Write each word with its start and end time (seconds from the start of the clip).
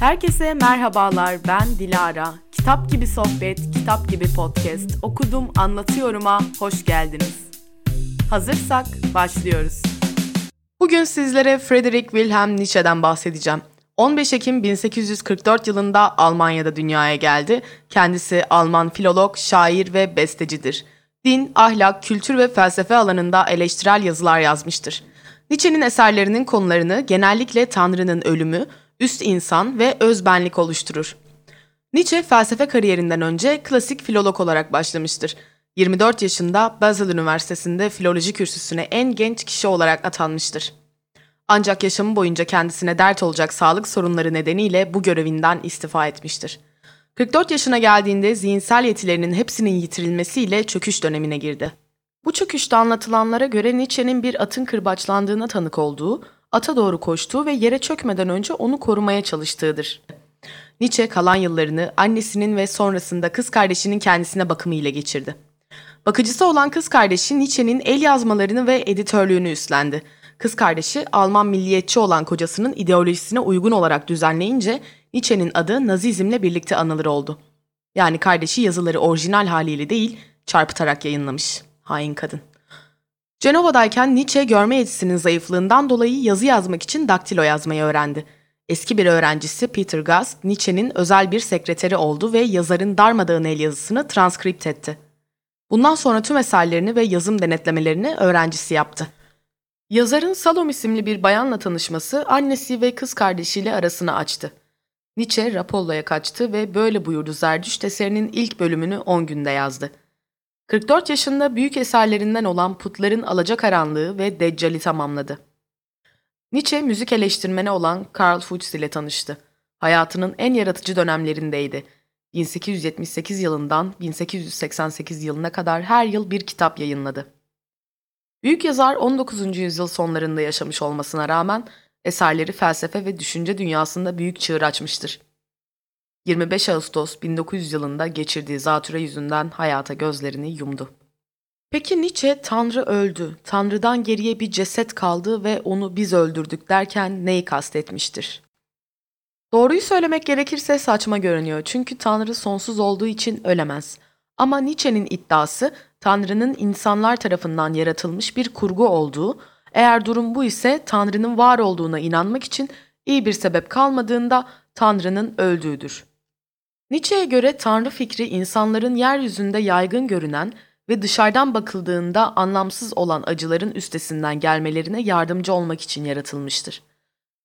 Herkese 0.00 0.54
merhabalar, 0.54 1.36
ben 1.48 1.78
Dilara. 1.78 2.34
Kitap 2.52 2.90
gibi 2.90 3.06
sohbet, 3.06 3.58
kitap 3.74 4.08
gibi 4.08 4.24
podcast, 4.36 4.90
okudum, 5.02 5.48
anlatıyorum'a 5.56 6.40
hoş 6.58 6.84
geldiniz. 6.84 7.34
Hazırsak 8.30 8.86
başlıyoruz. 9.14 9.82
Bugün 10.80 11.04
sizlere 11.04 11.58
Friedrich 11.58 12.02
Wilhelm 12.02 12.56
Nietzsche'den 12.56 13.02
bahsedeceğim. 13.02 13.60
15 13.96 14.32
Ekim 14.32 14.62
1844 14.62 15.66
yılında 15.66 16.18
Almanya'da 16.18 16.76
dünyaya 16.76 17.16
geldi. 17.16 17.62
Kendisi 17.88 18.44
Alman 18.50 18.90
filolog, 18.90 19.36
şair 19.36 19.92
ve 19.94 20.16
bestecidir. 20.16 20.84
Din, 21.24 21.52
ahlak, 21.54 22.02
kültür 22.02 22.38
ve 22.38 22.48
felsefe 22.48 22.96
alanında 22.96 23.44
eleştirel 23.48 24.02
yazılar 24.04 24.40
yazmıştır. 24.40 25.04
Nietzsche'nin 25.50 25.80
eserlerinin 25.80 26.44
konularını 26.44 27.00
genellikle 27.00 27.66
Tanrı'nın 27.66 28.22
ölümü, 28.26 28.66
üst 29.00 29.22
insan 29.22 29.78
ve 29.78 29.96
özbenlik 30.00 30.58
oluşturur. 30.58 31.16
Nietzsche 31.92 32.22
felsefe 32.22 32.68
kariyerinden 32.68 33.20
önce 33.20 33.62
klasik 33.62 34.02
filolog 34.02 34.40
olarak 34.40 34.72
başlamıştır. 34.72 35.36
24 35.76 36.22
yaşında 36.22 36.78
Basel 36.80 37.08
Üniversitesi'nde 37.08 37.90
filoloji 37.90 38.32
kürsüsüne 38.32 38.82
en 38.82 39.14
genç 39.14 39.44
kişi 39.44 39.68
olarak 39.68 40.04
atanmıştır. 40.04 40.74
Ancak 41.48 41.82
yaşamı 41.82 42.16
boyunca 42.16 42.44
kendisine 42.44 42.98
dert 42.98 43.22
olacak 43.22 43.52
sağlık 43.52 43.88
sorunları 43.88 44.32
nedeniyle 44.32 44.94
bu 44.94 45.02
görevinden 45.02 45.60
istifa 45.62 46.06
etmiştir. 46.06 46.60
44 47.14 47.50
yaşına 47.50 47.78
geldiğinde 47.78 48.34
zihinsel 48.34 48.84
yetilerinin 48.84 49.32
hepsinin 49.32 49.70
yitirilmesiyle 49.70 50.64
çöküş 50.64 51.02
dönemine 51.02 51.38
girdi. 51.38 51.72
Bu 52.24 52.32
çöküşte 52.32 52.76
anlatılanlara 52.76 53.46
göre 53.46 53.78
Nietzsche'nin 53.78 54.22
bir 54.22 54.42
atın 54.42 54.64
kırbaçlandığına 54.64 55.46
tanık 55.46 55.78
olduğu, 55.78 56.22
ata 56.52 56.76
doğru 56.76 57.00
koştuğu 57.00 57.46
ve 57.46 57.52
yere 57.52 57.78
çökmeden 57.78 58.28
önce 58.28 58.54
onu 58.54 58.80
korumaya 58.80 59.22
çalıştığıdır. 59.22 60.02
Nietzsche 60.80 61.08
kalan 61.08 61.34
yıllarını 61.34 61.92
annesinin 61.96 62.56
ve 62.56 62.66
sonrasında 62.66 63.32
kız 63.32 63.50
kardeşinin 63.50 63.98
kendisine 63.98 64.48
bakımıyla 64.48 64.90
geçirdi. 64.90 65.34
Bakıcısı 66.06 66.46
olan 66.46 66.70
kız 66.70 66.88
kardeşi 66.88 67.38
Nietzsche'nin 67.38 67.82
el 67.84 68.02
yazmalarını 68.02 68.66
ve 68.66 68.84
editörlüğünü 68.86 69.50
üstlendi. 69.50 70.02
Kız 70.38 70.54
kardeşi 70.54 71.04
Alman 71.12 71.46
milliyetçi 71.46 72.00
olan 72.00 72.24
kocasının 72.24 72.72
ideolojisine 72.76 73.40
uygun 73.40 73.70
olarak 73.70 74.08
düzenleyince 74.08 74.80
Nietzsche'nin 75.14 75.50
adı 75.54 75.86
Nazizmle 75.86 76.42
birlikte 76.42 76.76
anılır 76.76 77.06
oldu. 77.06 77.38
Yani 77.94 78.18
kardeşi 78.18 78.60
yazıları 78.60 78.98
orijinal 78.98 79.46
haliyle 79.46 79.90
değil 79.90 80.18
çarpıtarak 80.46 81.04
yayınlamış. 81.04 81.62
Hain 81.82 82.14
kadın. 82.14 82.40
Cenova'dayken 83.40 84.16
Nietzsche 84.16 84.44
görme 84.44 84.76
yetisinin 84.76 85.16
zayıflığından 85.16 85.90
dolayı 85.90 86.22
yazı 86.22 86.46
yazmak 86.46 86.82
için 86.82 87.08
daktilo 87.08 87.42
yazmayı 87.42 87.82
öğrendi. 87.82 88.24
Eski 88.68 88.98
bir 88.98 89.06
öğrencisi 89.06 89.68
Peter 89.68 90.00
Gast, 90.00 90.44
Nietzsche'nin 90.44 90.98
özel 90.98 91.30
bir 91.32 91.40
sekreteri 91.40 91.96
oldu 91.96 92.32
ve 92.32 92.38
yazarın 92.38 92.98
darmadağın 92.98 93.44
el 93.44 93.60
yazısını 93.60 94.08
transkript 94.08 94.66
etti. 94.66 94.98
Bundan 95.70 95.94
sonra 95.94 96.22
tüm 96.22 96.36
eserlerini 96.36 96.96
ve 96.96 97.02
yazım 97.02 97.42
denetlemelerini 97.42 98.14
öğrencisi 98.16 98.74
yaptı. 98.74 99.06
Yazarın 99.90 100.32
Salom 100.32 100.68
isimli 100.68 101.06
bir 101.06 101.22
bayanla 101.22 101.58
tanışması 101.58 102.24
annesi 102.26 102.80
ve 102.80 102.94
kız 102.94 103.14
kardeşiyle 103.14 103.74
arasını 103.74 104.16
açtı. 104.16 104.52
Nietzsche 105.16 105.54
Rapolla'ya 105.54 106.04
kaçtı 106.04 106.52
ve 106.52 106.74
böyle 106.74 107.06
buyurdu 107.06 107.32
Zerdüşt 107.32 107.84
eserinin 107.84 108.30
ilk 108.32 108.60
bölümünü 108.60 108.98
10 108.98 109.26
günde 109.26 109.50
yazdı. 109.50 109.90
44 110.70 111.10
yaşında 111.10 111.56
büyük 111.56 111.76
eserlerinden 111.76 112.44
olan 112.44 112.78
Putların 112.78 113.22
Alacakaranlığı 113.22 114.18
ve 114.18 114.40
Deccal'i 114.40 114.78
tamamladı. 114.78 115.38
Nietzsche 116.52 116.82
müzik 116.82 117.12
eleştirmeni 117.12 117.70
olan 117.70 118.06
Karl 118.12 118.40
Fuchs 118.40 118.74
ile 118.74 118.88
tanıştı. 118.88 119.38
Hayatının 119.78 120.34
en 120.38 120.54
yaratıcı 120.54 120.96
dönemlerindeydi. 120.96 121.86
1878 122.34 123.42
yılından 123.42 123.94
1888 124.00 125.24
yılına 125.24 125.52
kadar 125.52 125.82
her 125.82 126.06
yıl 126.06 126.30
bir 126.30 126.46
kitap 126.46 126.78
yayınladı. 126.78 127.26
Büyük 128.42 128.64
yazar 128.64 128.96
19. 128.96 129.56
yüzyıl 129.56 129.86
sonlarında 129.86 130.40
yaşamış 130.40 130.82
olmasına 130.82 131.28
rağmen 131.28 131.68
eserleri 132.04 132.52
felsefe 132.52 133.04
ve 133.04 133.18
düşünce 133.18 133.58
dünyasında 133.58 134.18
büyük 134.18 134.40
çığır 134.40 134.62
açmıştır. 134.62 135.20
25 136.30 136.68
Ağustos 136.68 137.22
1900 137.22 137.72
yılında 137.72 138.06
geçirdiği 138.06 138.60
zatüre 138.60 139.00
yüzünden 139.00 139.50
hayata 139.50 139.94
gözlerini 139.94 140.50
yumdu. 140.50 140.90
Peki 141.70 142.02
Nietzsche 142.02 142.40
Tanrı 142.42 142.82
öldü, 142.82 143.36
Tanrı'dan 143.44 144.04
geriye 144.04 144.40
bir 144.40 144.50
ceset 144.50 144.94
kaldı 144.94 145.44
ve 145.44 145.60
onu 145.64 145.96
biz 145.96 146.12
öldürdük 146.12 146.68
derken 146.68 147.26
neyi 147.26 147.44
kastetmiştir? 147.44 148.42
Doğruyu 149.52 149.80
söylemek 149.80 150.26
gerekirse 150.26 150.78
saçma 150.78 151.18
görünüyor 151.18 151.62
çünkü 151.64 151.98
Tanrı 151.98 152.34
sonsuz 152.34 152.78
olduğu 152.78 153.06
için 153.06 153.46
ölemez. 153.46 153.98
Ama 154.36 154.58
Nietzsche'nin 154.58 155.06
iddiası 155.10 155.74
Tanrı'nın 156.00 156.54
insanlar 156.58 157.16
tarafından 157.16 157.74
yaratılmış 157.74 158.36
bir 158.36 158.48
kurgu 158.48 158.88
olduğu, 158.88 159.38
eğer 159.72 160.04
durum 160.04 160.34
bu 160.34 160.44
ise 160.44 160.80
Tanrı'nın 160.86 161.38
var 161.38 161.58
olduğuna 161.58 161.98
inanmak 161.98 162.44
için 162.44 162.68
iyi 163.06 163.26
bir 163.26 163.32
sebep 163.32 163.70
kalmadığında 163.70 164.48
Tanrı'nın 164.74 165.34
öldüğüdür. 165.38 166.09
Nietzsche'ye 166.90 167.24
göre 167.24 167.56
Tanrı 167.56 167.90
fikri 167.90 168.28
insanların 168.28 168.94
yeryüzünde 168.94 169.58
yaygın 169.58 170.06
görünen 170.06 170.52
ve 170.88 171.02
dışarıdan 171.02 171.54
bakıldığında 171.54 172.36
anlamsız 172.36 172.98
olan 172.98 173.24
acıların 173.26 173.70
üstesinden 173.70 174.40
gelmelerine 174.40 175.02
yardımcı 175.02 175.52
olmak 175.52 175.80
için 175.80 176.04
yaratılmıştır. 176.04 176.82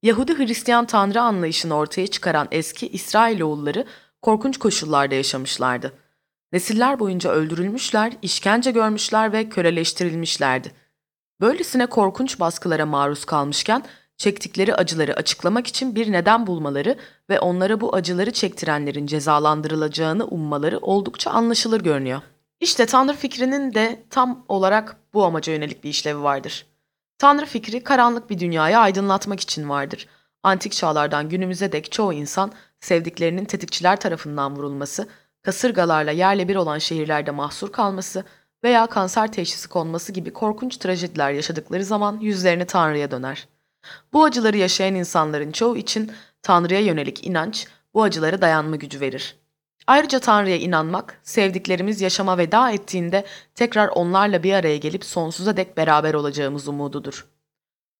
Yahudi 0.03 0.37
Hristiyan 0.37 0.85
Tanrı 0.85 1.21
anlayışını 1.21 1.75
ortaya 1.75 2.07
çıkaran 2.07 2.47
eski 2.51 2.87
İsrailoğulları 2.87 3.85
korkunç 4.21 4.57
koşullarda 4.57 5.15
yaşamışlardı. 5.15 5.93
Nesiller 6.51 6.99
boyunca 6.99 7.31
öldürülmüşler, 7.31 8.13
işkence 8.21 8.71
görmüşler 8.71 9.33
ve 9.33 9.49
köleleştirilmişlerdi. 9.49 10.71
Böylesine 11.41 11.85
korkunç 11.85 12.39
baskılara 12.39 12.85
maruz 12.85 13.25
kalmışken 13.25 13.83
çektikleri 14.17 14.75
acıları 14.75 15.13
açıklamak 15.13 15.67
için 15.67 15.95
bir 15.95 16.11
neden 16.11 16.47
bulmaları 16.47 16.95
ve 17.29 17.39
onlara 17.39 17.81
bu 17.81 17.95
acıları 17.95 18.31
çektirenlerin 18.31 19.07
cezalandırılacağını 19.07 20.25
ummaları 20.25 20.79
oldukça 20.79 21.31
anlaşılır 21.31 21.81
görünüyor. 21.81 22.21
İşte 22.59 22.85
Tanrı 22.85 23.13
fikrinin 23.13 23.73
de 23.73 24.03
tam 24.09 24.45
olarak 24.49 24.97
bu 25.13 25.25
amaca 25.25 25.53
yönelik 25.53 25.83
bir 25.83 25.89
işlevi 25.89 26.23
vardır. 26.23 26.65
Tanrı 27.17 27.45
fikri 27.45 27.83
karanlık 27.83 28.29
bir 28.29 28.39
dünyayı 28.39 28.77
aydınlatmak 28.77 29.39
için 29.39 29.69
vardır. 29.69 30.07
Antik 30.43 30.71
çağlardan 30.71 31.29
günümüze 31.29 31.71
dek 31.71 31.91
çoğu 31.91 32.13
insan 32.13 32.51
sevdiklerinin 32.79 33.45
tetikçiler 33.45 33.99
tarafından 33.99 34.55
vurulması, 34.55 35.07
kasırgalarla 35.41 36.11
yerle 36.11 36.47
bir 36.47 36.55
olan 36.55 36.77
şehirlerde 36.77 37.31
mahsur 37.31 37.71
kalması 37.71 38.23
veya 38.63 38.87
kanser 38.87 39.31
teşhisi 39.31 39.69
konması 39.69 40.11
gibi 40.11 40.33
korkunç 40.33 40.77
trajediler 40.77 41.31
yaşadıkları 41.31 41.85
zaman 41.85 42.19
yüzlerini 42.19 42.65
Tanrı'ya 42.65 43.11
döner. 43.11 43.47
Bu 44.13 44.23
acıları 44.23 44.57
yaşayan 44.57 44.95
insanların 44.95 45.51
çoğu 45.51 45.77
için 45.77 46.11
Tanrı'ya 46.41 46.79
yönelik 46.79 47.27
inanç 47.27 47.67
bu 47.93 48.03
acılara 48.03 48.41
dayanma 48.41 48.75
gücü 48.75 48.99
verir. 48.99 49.35
Ayrıca 49.87 50.19
Tanrı'ya 50.19 50.57
inanmak, 50.57 51.19
sevdiklerimiz 51.23 52.01
yaşama 52.01 52.37
veda 52.37 52.71
ettiğinde 52.71 53.25
tekrar 53.55 53.87
onlarla 53.87 54.43
bir 54.43 54.53
araya 54.53 54.77
gelip 54.77 55.05
sonsuza 55.05 55.57
dek 55.57 55.77
beraber 55.77 56.13
olacağımız 56.13 56.67
umududur. 56.67 57.25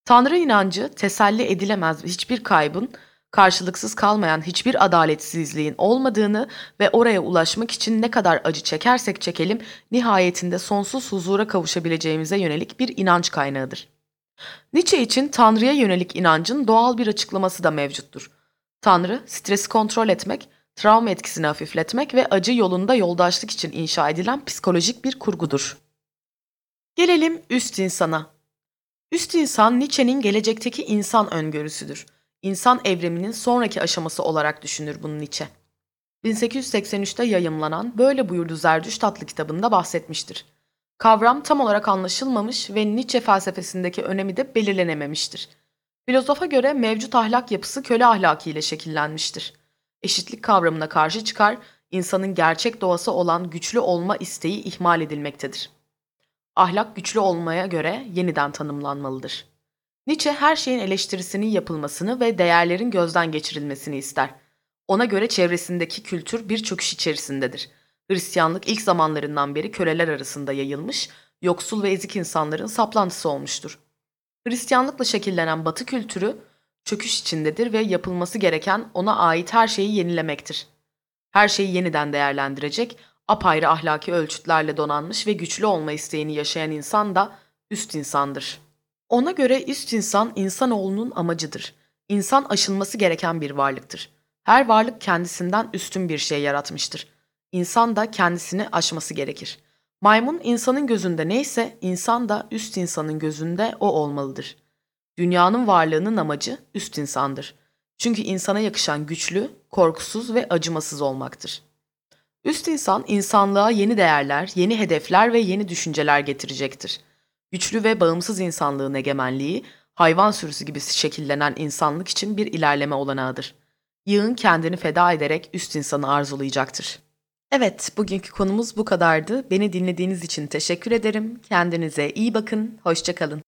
Tanrı 0.05 0.37
inancı 0.37 0.89
teselli 0.89 1.43
edilemez 1.43 2.03
hiçbir 2.03 2.43
kaybın, 2.43 2.89
karşılıksız 3.31 3.95
kalmayan 3.95 4.41
hiçbir 4.41 4.85
adaletsizliğin 4.85 5.75
olmadığını 5.77 6.47
ve 6.79 6.89
oraya 6.89 7.21
ulaşmak 7.21 7.71
için 7.71 8.01
ne 8.01 8.11
kadar 8.11 8.41
acı 8.43 8.61
çekersek 8.61 9.21
çekelim 9.21 9.61
nihayetinde 9.91 10.59
sonsuz 10.59 11.11
huzura 11.11 11.47
kavuşabileceğimize 11.47 12.37
yönelik 12.37 12.79
bir 12.79 12.97
inanç 12.97 13.31
kaynağıdır. 13.31 13.94
Nietzsche 14.73 15.01
için 15.01 15.27
Tanrı'ya 15.27 15.71
yönelik 15.71 16.15
inancın 16.15 16.67
doğal 16.67 16.97
bir 16.97 17.07
açıklaması 17.07 17.63
da 17.63 17.71
mevcuttur. 17.71 18.31
Tanrı, 18.81 19.21
stresi 19.25 19.69
kontrol 19.69 20.09
etmek, 20.09 20.49
travma 20.75 21.09
etkisini 21.09 21.47
hafifletmek 21.47 22.13
ve 22.13 22.25
acı 22.25 22.53
yolunda 22.53 22.95
yoldaşlık 22.95 23.51
için 23.51 23.71
inşa 23.71 24.09
edilen 24.09 24.45
psikolojik 24.45 25.05
bir 25.05 25.19
kurgudur. 25.19 25.77
Gelelim 26.95 27.41
üst 27.49 27.79
insana. 27.79 28.35
Üst 29.11 29.35
insan 29.35 29.79
Nietzsche'nin 29.79 30.21
gelecekteki 30.21 30.83
insan 30.83 31.33
öngörüsüdür. 31.33 32.05
İnsan 32.41 32.81
evriminin 32.85 33.31
sonraki 33.31 33.81
aşaması 33.81 34.23
olarak 34.23 34.63
düşünür 34.63 35.03
bunu 35.03 35.19
Nietzsche. 35.19 35.47
1883'te 36.23 37.23
yayımlanan 37.23 37.97
Böyle 37.97 38.29
Buyurdu 38.29 38.55
Zerdüşt 38.55 39.03
adlı 39.03 39.25
kitabında 39.25 39.71
bahsetmiştir. 39.71 40.45
Kavram 40.97 41.43
tam 41.43 41.59
olarak 41.59 41.87
anlaşılmamış 41.87 42.69
ve 42.69 42.95
Nietzsche 42.95 43.19
felsefesindeki 43.19 44.01
önemi 44.01 44.37
de 44.37 44.55
belirlenememiştir. 44.55 45.49
Filozofa 46.05 46.45
göre 46.45 46.73
mevcut 46.73 47.15
ahlak 47.15 47.51
yapısı 47.51 47.83
köle 47.83 48.05
ahlakı 48.05 48.49
ile 48.49 48.61
şekillenmiştir. 48.61 49.53
Eşitlik 50.03 50.43
kavramına 50.43 50.89
karşı 50.89 51.23
çıkar, 51.23 51.57
insanın 51.91 52.35
gerçek 52.35 52.81
doğası 52.81 53.11
olan 53.11 53.49
güçlü 53.49 53.79
olma 53.79 54.17
isteği 54.17 54.63
ihmal 54.63 55.01
edilmektedir. 55.01 55.69
Ahlak 56.55 56.95
güçlü 56.95 57.19
olmaya 57.19 57.65
göre 57.65 58.05
yeniden 58.13 58.51
tanımlanmalıdır. 58.51 59.45
Nietzsche 60.07 60.31
her 60.31 60.55
şeyin 60.55 60.79
eleştirisinin 60.79 61.47
yapılmasını 61.47 62.19
ve 62.19 62.37
değerlerin 62.37 62.91
gözden 62.91 63.31
geçirilmesini 63.31 63.97
ister. 63.97 64.29
Ona 64.87 65.05
göre 65.05 65.27
çevresindeki 65.27 66.03
kültür 66.03 66.49
bir 66.49 66.63
çöküş 66.63 66.93
içerisindedir. 66.93 67.69
Hristiyanlık 68.11 68.67
ilk 68.67 68.81
zamanlarından 68.81 69.55
beri 69.55 69.71
köleler 69.71 70.07
arasında 70.07 70.53
yayılmış, 70.53 71.09
yoksul 71.41 71.83
ve 71.83 71.91
ezik 71.91 72.15
insanların 72.15 72.67
saplantısı 72.67 73.29
olmuştur. 73.29 73.79
Hristiyanlıkla 74.47 75.05
şekillenen 75.05 75.65
Batı 75.65 75.85
kültürü 75.85 76.37
çöküş 76.83 77.19
içindedir 77.19 77.73
ve 77.73 77.79
yapılması 77.79 78.37
gereken 78.37 78.89
ona 78.93 79.17
ait 79.17 79.53
her 79.53 79.67
şeyi 79.67 79.95
yenilemektir. 79.95 80.67
Her 81.31 81.47
şeyi 81.47 81.75
yeniden 81.75 82.13
değerlendirecek, 82.13 82.97
apayrı 83.27 83.69
ahlaki 83.69 84.13
ölçütlerle 84.13 84.77
donanmış 84.77 85.27
ve 85.27 85.33
güçlü 85.33 85.65
olma 85.65 85.91
isteğini 85.91 86.33
yaşayan 86.33 86.71
insan 86.71 87.15
da 87.15 87.35
üst 87.71 87.95
insandır. 87.95 88.59
Ona 89.09 89.31
göre 89.31 89.63
üst 89.63 89.93
insan 89.93 90.31
insanoğlunun 90.35 91.11
amacıdır. 91.15 91.75
İnsan 92.09 92.43
aşılması 92.43 92.97
gereken 92.97 93.41
bir 93.41 93.51
varlıktır. 93.51 94.09
Her 94.43 94.67
varlık 94.67 95.01
kendisinden 95.01 95.69
üstün 95.73 96.09
bir 96.09 96.17
şey 96.17 96.41
yaratmıştır. 96.41 97.14
İnsan 97.55 97.95
da 97.95 98.11
kendisini 98.11 98.69
aşması 98.71 99.13
gerekir. 99.13 99.59
Maymun 100.01 100.39
insanın 100.43 100.87
gözünde 100.87 101.27
neyse 101.27 101.77
insan 101.81 102.29
da 102.29 102.47
üst 102.51 102.77
insanın 102.77 103.19
gözünde 103.19 103.75
o 103.79 103.87
olmalıdır. 103.87 104.57
Dünyanın 105.17 105.67
varlığının 105.67 106.17
amacı 106.17 106.57
üst 106.73 106.97
insandır. 106.97 107.55
Çünkü 107.97 108.21
insana 108.21 108.59
yakışan 108.59 109.05
güçlü, 109.05 109.51
korkusuz 109.71 110.33
ve 110.33 110.47
acımasız 110.49 111.01
olmaktır. 111.01 111.61
Üst 112.43 112.67
insan 112.67 113.03
insanlığa 113.07 113.69
yeni 113.71 113.97
değerler, 113.97 114.51
yeni 114.55 114.79
hedefler 114.79 115.33
ve 115.33 115.39
yeni 115.39 115.67
düşünceler 115.67 116.19
getirecektir. 116.19 116.99
Güçlü 117.51 117.83
ve 117.83 117.99
bağımsız 117.99 118.39
insanlığın 118.39 118.93
egemenliği, 118.93 119.65
hayvan 119.93 120.31
sürüsü 120.31 120.65
gibi 120.65 120.79
şekillenen 120.79 121.53
insanlık 121.57 122.07
için 122.07 122.37
bir 122.37 122.47
ilerleme 122.47 122.95
olanağıdır. 122.95 123.55
Yığın 124.05 124.35
kendini 124.35 124.77
feda 124.77 125.11
ederek 125.11 125.49
üst 125.53 125.75
insanı 125.75 126.13
arzulayacaktır. 126.13 127.04
Evet, 127.51 127.91
bugünkü 127.97 128.31
konumuz 128.31 128.77
bu 128.77 128.85
kadardı. 128.85 129.49
Beni 129.51 129.73
dinlediğiniz 129.73 130.23
için 130.23 130.47
teşekkür 130.47 130.91
ederim. 130.91 131.41
Kendinize 131.49 132.09
iyi 132.09 132.33
bakın, 132.33 132.79
hoşçakalın. 132.83 133.45